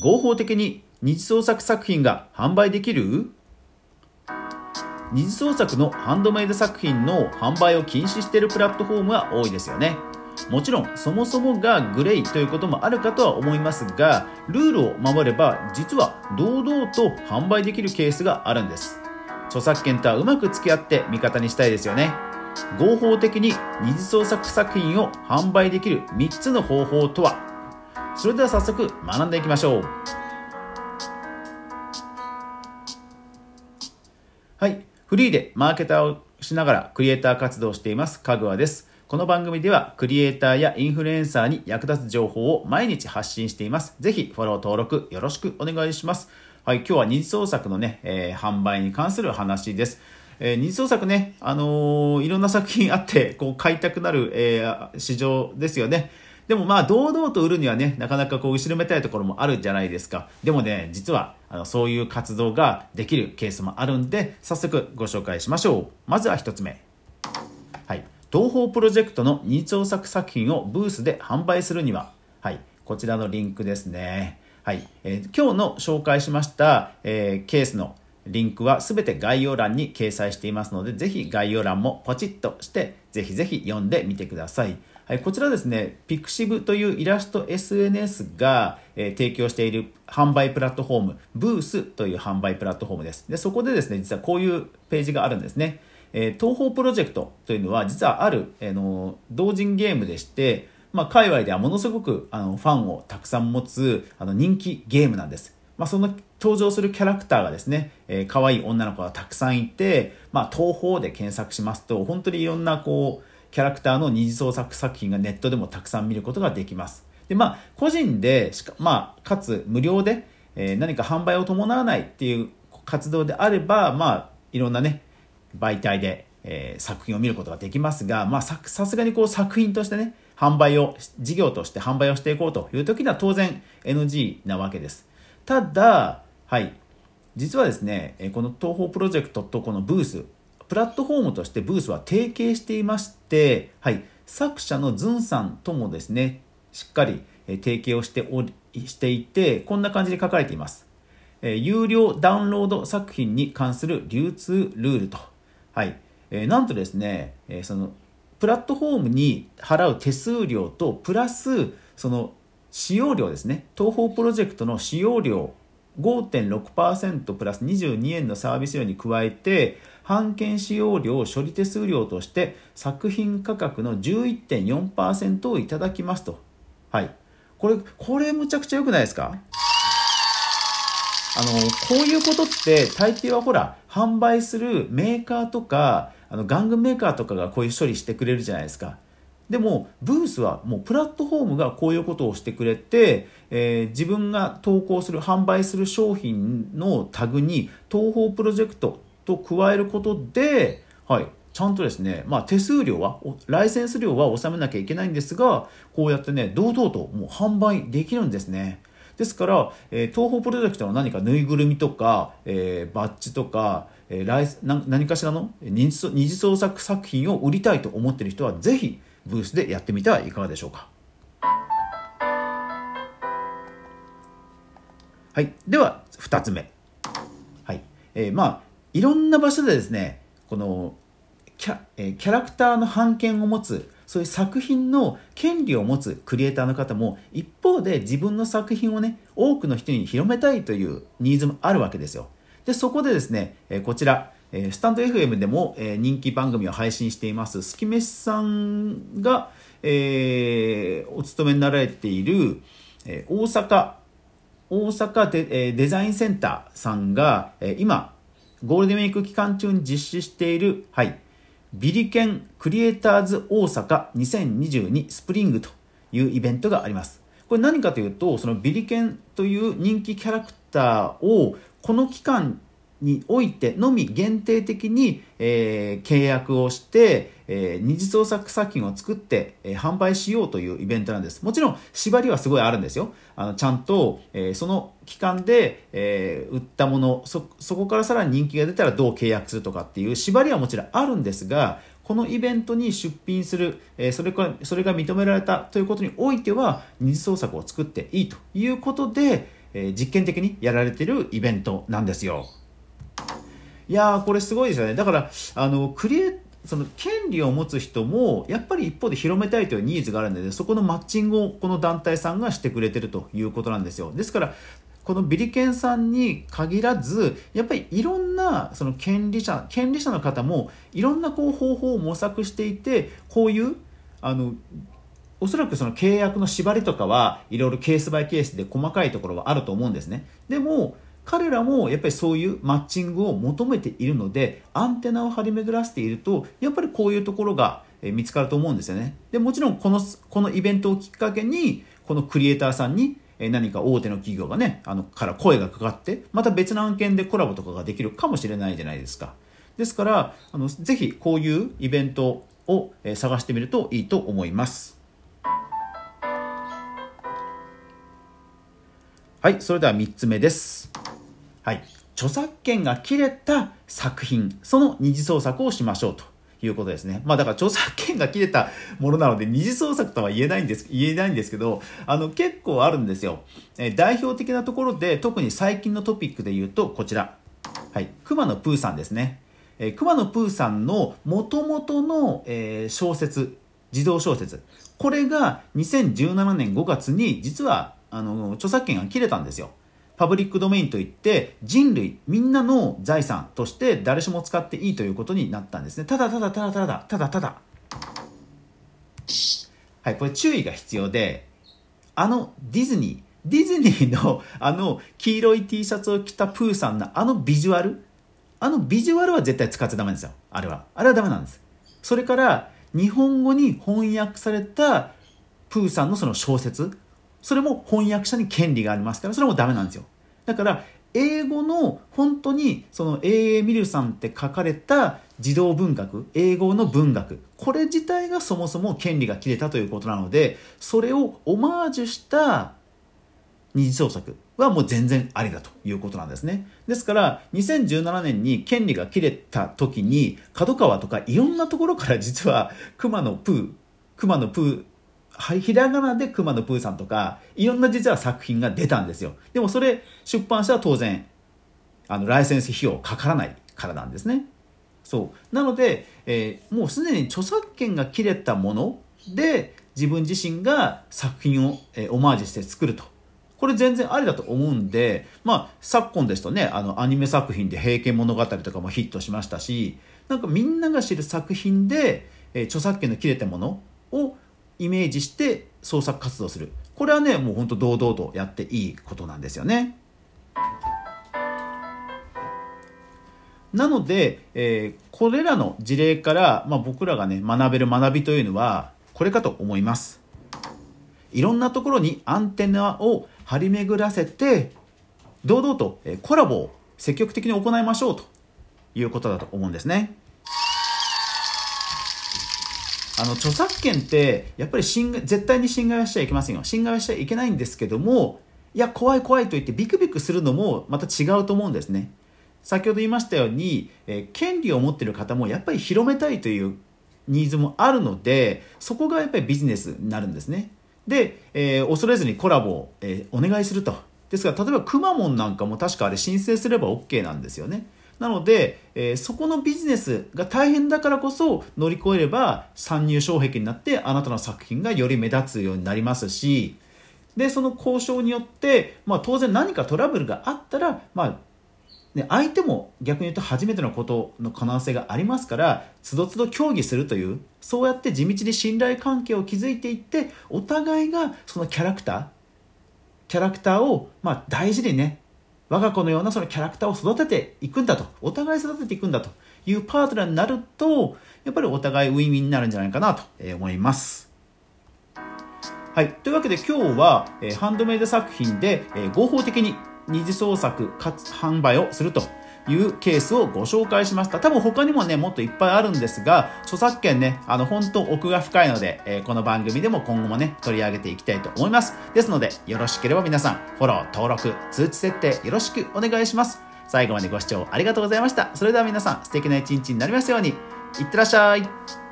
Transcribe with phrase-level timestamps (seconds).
[0.00, 3.30] 合法的に二次創作作品が販売できる？
[5.12, 9.96] 二次創作のハンドメイド作品の販売を禁止しているプラットフォームは多いですよね。
[10.50, 19.00] もちろんそもそもがグレイということもあるかとは思いますがルールを守れば実は堂々と販売できるケースがあるんです。
[19.46, 22.12] 著作権とはうまく付き合って味方にしたいですよね。
[22.78, 23.52] 合法的に
[23.82, 27.47] 二次創作作品を販売できる3つの方法とは？
[28.18, 29.82] それでは早速学んでいきましょう。
[34.56, 34.84] はい。
[35.06, 38.88] フリーでマーケターをしながらクリエイター活動をしていますかぐわです。
[39.06, 43.94] この番組ではクリエイターやインフルエンサーに役立つ情報を毎日発信しています。
[44.00, 46.28] ぜひフォロー登録よろしくお願いします。
[46.64, 50.00] はい、今日は二次創作のね、えー、販売に関する話です。
[50.40, 56.10] えー、二次創作ね、あのー、いろんな作品あって、こう、買いたくなる、えー、市場ですよね。
[56.48, 60.28] でもまあ、堂々と売るにはね、なかなかこう、後ろめたいところもあるじゃないですか。
[60.42, 65.86] でもね、実は、あの、そういう活動ができるケースもあるんで、早速ご紹介しましょう。
[66.06, 66.80] まずは一つ目。
[67.86, 68.04] はい。
[68.32, 72.60] 東方プロジェクトの二次創作作品をブースで販売するには、はい。
[72.84, 74.40] こちらのリンクですね。
[74.68, 84.76] はい、えー、今日の紹介しました、えー、ケースのリンクはすべて概要欄に掲載していますので、ぜひ概要欄もポチッとして、ぜひぜひ読んでみてください。
[85.08, 93.24] はい、こちらですね、Pixiv というイラスト SNS が、えー、提供している販売プラットフォーム、ブースという販売プラットフォームです。
[93.26, 95.80] で、そこでですね、実はこういうページがあるんですね。
[96.12, 105.56] えー、東方プロジェクトというのは、実はある、えー、の同人ゲームでして、まあ、界隈ではものすごくあのファンをたくさん持つあの人気ゲームなんです。
[105.78, 117.04] まあ、その登場するキャラクターがですね、えー、可愛い女の子がたくさんいて、まあ、東宝で検索しますと、本当にいろんなこう、キャラクターの二次創作作品がネットでもたくさん見ることができます。
[117.26, 122.50] で、まあ、個人でしか、まあ、かつ無料で、えー、何か販売を伴わないっていう
[122.84, 125.02] 活動であれば、まあ、いろんなね、
[125.58, 135.04] 媒体で、えー、作品を見ることができますが、まあ、さすがにこう作品としてね、販売を、事業として販売をしていこうという時には当然 NG なわけです。
[135.44, 136.74] ただ、はい、
[137.34, 140.26] 実はですね、この東方プロジェクトとこのブース、
[140.68, 146.42] プラットフォームとしてブースは提携していまして、はい、作者のズンさんともですね、
[146.72, 148.52] しっかり提携をしており
[148.86, 150.86] していて、こんな感じで書かれています。
[151.40, 155.18] え有料ダウンロード作品に関する流通ルールと。
[155.72, 155.98] はい。
[156.30, 157.92] えなんとですね、えその
[158.38, 162.34] プラットフォームに払う手数料とプラスその
[162.70, 165.52] 使用料ですね東方プロジェクトの使用料
[166.00, 176.40] 5.6%プラス22円のサービス料に加えて版権使用料を処理手数料として作品価格の11.4%をいただきますと。
[176.90, 177.10] はい。
[177.58, 179.36] これこれむちゃくちゃ良くないですか？
[181.36, 181.50] あの
[181.88, 188.98] こういうことって大抵はほら販売するメーカーとかあの玩具メーカーとかがこういう処理してくれるじゃないですか。
[189.50, 208.82] でもブースはもうプラットフォームがこういうことをしてくれて、えー、自分が投稿する販売する商品のタグに東方プロジェクトと加えることで、はい、ちゃんとですね、まあ、手数料はライセンス料は納めなきゃいけないんですがこうやってね堂々ともう販売できるんですね。
[209.16, 220.88] ですから、えー、東方プロジェクトの何かぬいぐるみとか、えー、バッジとか、えー、来な何かしらの二次創作作品を売りたいと思っている人はぜひブースでやってみてはいかがでしょうか。
[225.32, 226.70] はい、では2つ目、
[227.64, 227.80] はい。
[228.14, 228.60] えー、まあ
[228.92, 230.94] いろんな場所でですねこの
[231.56, 242.28] キャ,、えー、キャラクターの版権を持つそういう作品の権利を持つクリエイターの方も一方で自分の作品をね多くの人に広めたいというニーズもあるわけですよ。
[242.64, 244.32] でそこでですねえこちら。
[244.52, 249.50] えスタンド FM でもえ人気番組を配信していますすきめしさんが、
[249.82, 252.62] えー、お勤めになられている
[253.04, 253.94] え大阪
[254.70, 258.14] 大阪デデザインセンターさんがえ今
[258.64, 261.18] ゴールデンウィーク期間中に実施している、はい、
[261.72, 265.70] ビリケンクリエイターズ大阪2022スプリングと
[266.10, 267.22] いうイベントがあります。
[267.48, 272.60] これ何かというと、そのビリケンという人気キャラクターをこの期間
[273.00, 281.42] においてのみ限定的に、えー、契約をして、えー、二次創作作品を作って、えー、販売しようというイベントなんです。
[281.44, 283.12] もちろん縛りはすごいあるんですよ。
[283.36, 302.46] あのちゃんと、えー、その期間で、えー、売ったものそ、そこからさらに人気が出たらどう契約するとかっていう縛りはもちろんあるんですが、このイベントに出品する、えー、それかそれが認められたということにおいては、二次創作を作っていいということで、えー、実験的にやられているイベントなんですよ。
[303.88, 304.94] いや、これすごいですよね。
[304.94, 314.54] だから、あの、クリエその権利を持つ人もやっぱり一方で広めたいというニーズがあるのでそこのマッチングをこの団体さんがしてくれてるということなんですよですから
[315.02, 323.76] このビリケンさんに限らずやっぱりいろんなその権利者権利者の方もいろんなこう方法を模索していてこういう
[324.20, 324.52] あの
[325.40, 330.96] おそらくその契約の縛りとかはいろいろケースバイケースで細かいところはあると思うんですねでも
[331.28, 339.14] 彼らもやっぱりそういうマッチングを求めているのでアンテナを張り巡らせているとやっぱりこういうところが見つかると思うんですよね。
[339.30, 349.34] でもちろんこのこのイベントをきっかけにこのクリエイターさんに何か大手の企業がねあのから声がかかってまた別の案件でコラボとかができるかもしれないじゃないですか。
[349.76, 354.98] ですからあのぜひこういうイベントを探してみるといいと思います。
[359.42, 360.90] はいそれでは3つ目です。
[361.68, 361.82] はい、
[362.14, 366.24] 著作権が切れた作品その二次創作をしましょうと
[366.62, 367.20] いうことですね。
[367.26, 373.40] まあだから著作権が切れたものなので二次創作とは言えないんです、言えないんですけど、あの結構あるんですよ。
[373.76, 377.36] え代表的なところで特に最近のトピックで言うとこちら。
[377.92, 379.38] はい、熊野プーさんですね。
[379.78, 383.58] え熊野プーさんの元々の、えー、小説、
[383.92, 384.62] 児童小説。
[384.96, 389.72] これが2017年5月に実はあの著作権が切れたんですよ。
[390.18, 396.04] パブリックドメインといって人類みんなの財産として誰しも使っていいということになったんですね。
[396.04, 397.56] ただただただただただただ。
[400.02, 401.46] はいこれ注意が必要で
[402.14, 408.04] あのディズニーディズニーのあの黄色い T シャツを着たプーさんのあのビジュアル
[408.58, 410.32] あのビジュアルは絶対使っちゃダメですよ。
[410.50, 410.86] あれは。
[410.96, 411.62] あれはダメなんです。
[412.02, 415.12] それから日本語に翻訳された
[415.68, 416.98] プーさんのその小説
[417.48, 420.04] それも翻訳者に権利がありますから、それもダメなんですよ。
[420.44, 420.84] だから、
[421.14, 423.62] 英語の本当にその A.A.
[423.62, 432.74] ミルさんって書かれた児童文学、英語の文学、これ自体がそもそも権利が切れたということなので、それをオマージュした
[433.72, 436.68] 二次創作はもう全然ありだということなんですね。
[436.86, 443.70] ですから、2017年に権利が切れた時に、角川とかいろんなところから実は熊野プー、
[444.18, 444.84] 熊野プー
[445.38, 449.34] ひらがなで熊野プーさんとか、いろんな実は作品が出たんですよ。
[449.52, 451.26] でもそれ、出版社は当然、
[452.08, 454.46] あの、ライセンス費用かからないからなんですね。
[455.04, 455.54] そう。
[455.54, 459.00] なので、えー、もうすでに著作権が切れたもの
[459.34, 463.04] で、自分自身が作品を、えー、オマージュして作ると。
[463.56, 469.98] これ全然ありだと思うんで、まあ、昨今ですとね、あの、アニメ作品で平家物語とかもヒットしましたし、
[470.28, 473.82] なんかみんなが知る作品で、えー、著作権の切れたもの
[474.12, 474.36] を
[474.78, 479.96] イメージして創作活動するこれはねもうほんと堂々とやっていいことなんですよね。
[483.72, 490.20] なので、えー、これらの事例から、まあ、僕らがね学べる学びというのはこれかと思います。
[491.32, 494.72] いろんなところにアンテナを張り巡らせて
[495.44, 498.24] 堂々とコラボを積極的に行いましょうと
[498.94, 500.14] いうことだと思うんですね。
[503.20, 506.64] あの著作権ってやっぱり侵絶対に侵害はしちゃいけませんよ。
[506.64, 508.40] 侵害はしちゃいけないんですけども
[508.74, 512.12] いや怖い怖いと言ってビクビクするのもまた違うと思うんですね。
[512.62, 516.76] 先ほど言いましたように、えー、権利を持ってる方もやっぱり広めたいという
[517.26, 520.70] ニーズもあるのでそこがやっぱりビジネスになるんですね。
[521.06, 523.96] で、えー、恐れずにコラボを、えー、お願いすると。
[524.30, 527.86] ですから例えばくまモンなんかも確かあれ申請すれば OK なんですよね。
[528.18, 536.76] なので、えー、そこのビジネスが大変だからこそ乗り越えれば参入障壁になってあなたの作品がより目立つようになりますし
[537.36, 541.38] でその交渉によって、まあ、当然何かトラブルがあったら、まあ
[542.14, 552.26] ね、相手も逆に言うと初めてのことの可能性がありますからつどつど協議するというそうやって地道に信頼関係を築いていってお互いがそのキャラクター
[553.28, 555.20] キャラクターをまあ大事にね
[555.68, 559.30] 我が子のようなそのキャラクターを育てていくんだと、お互い育てていくんだと
[559.66, 563.22] いうパートナーになると、やっぱりお互いウィンウィンになるんじゃないかなと
[563.54, 564.32] 思います。
[565.94, 566.14] はい。
[566.22, 569.74] というわけで今日は、えハンドメイド作品で、え合法的に
[570.08, 572.22] 二次創作かつ販売をすると
[572.68, 574.40] いうケースをご紹介しました。
[574.40, 581.94] 多分他にもね、もっといっぱいあるんですが、著作権ね、あの、本当奥が深いので、えー、この番組でも今後もね、取り上げていきたいと思います。
[582.14, 586.62] ですので、よろしければ皆さん、フォロー、登録、通知設定よろしくお願いします。
[586.86, 588.50] 最後までご視聴ありがとうございました。
[588.54, 590.54] それでは皆さん、素敵な一日になりますように。
[590.98, 592.07] いってらっしゃい。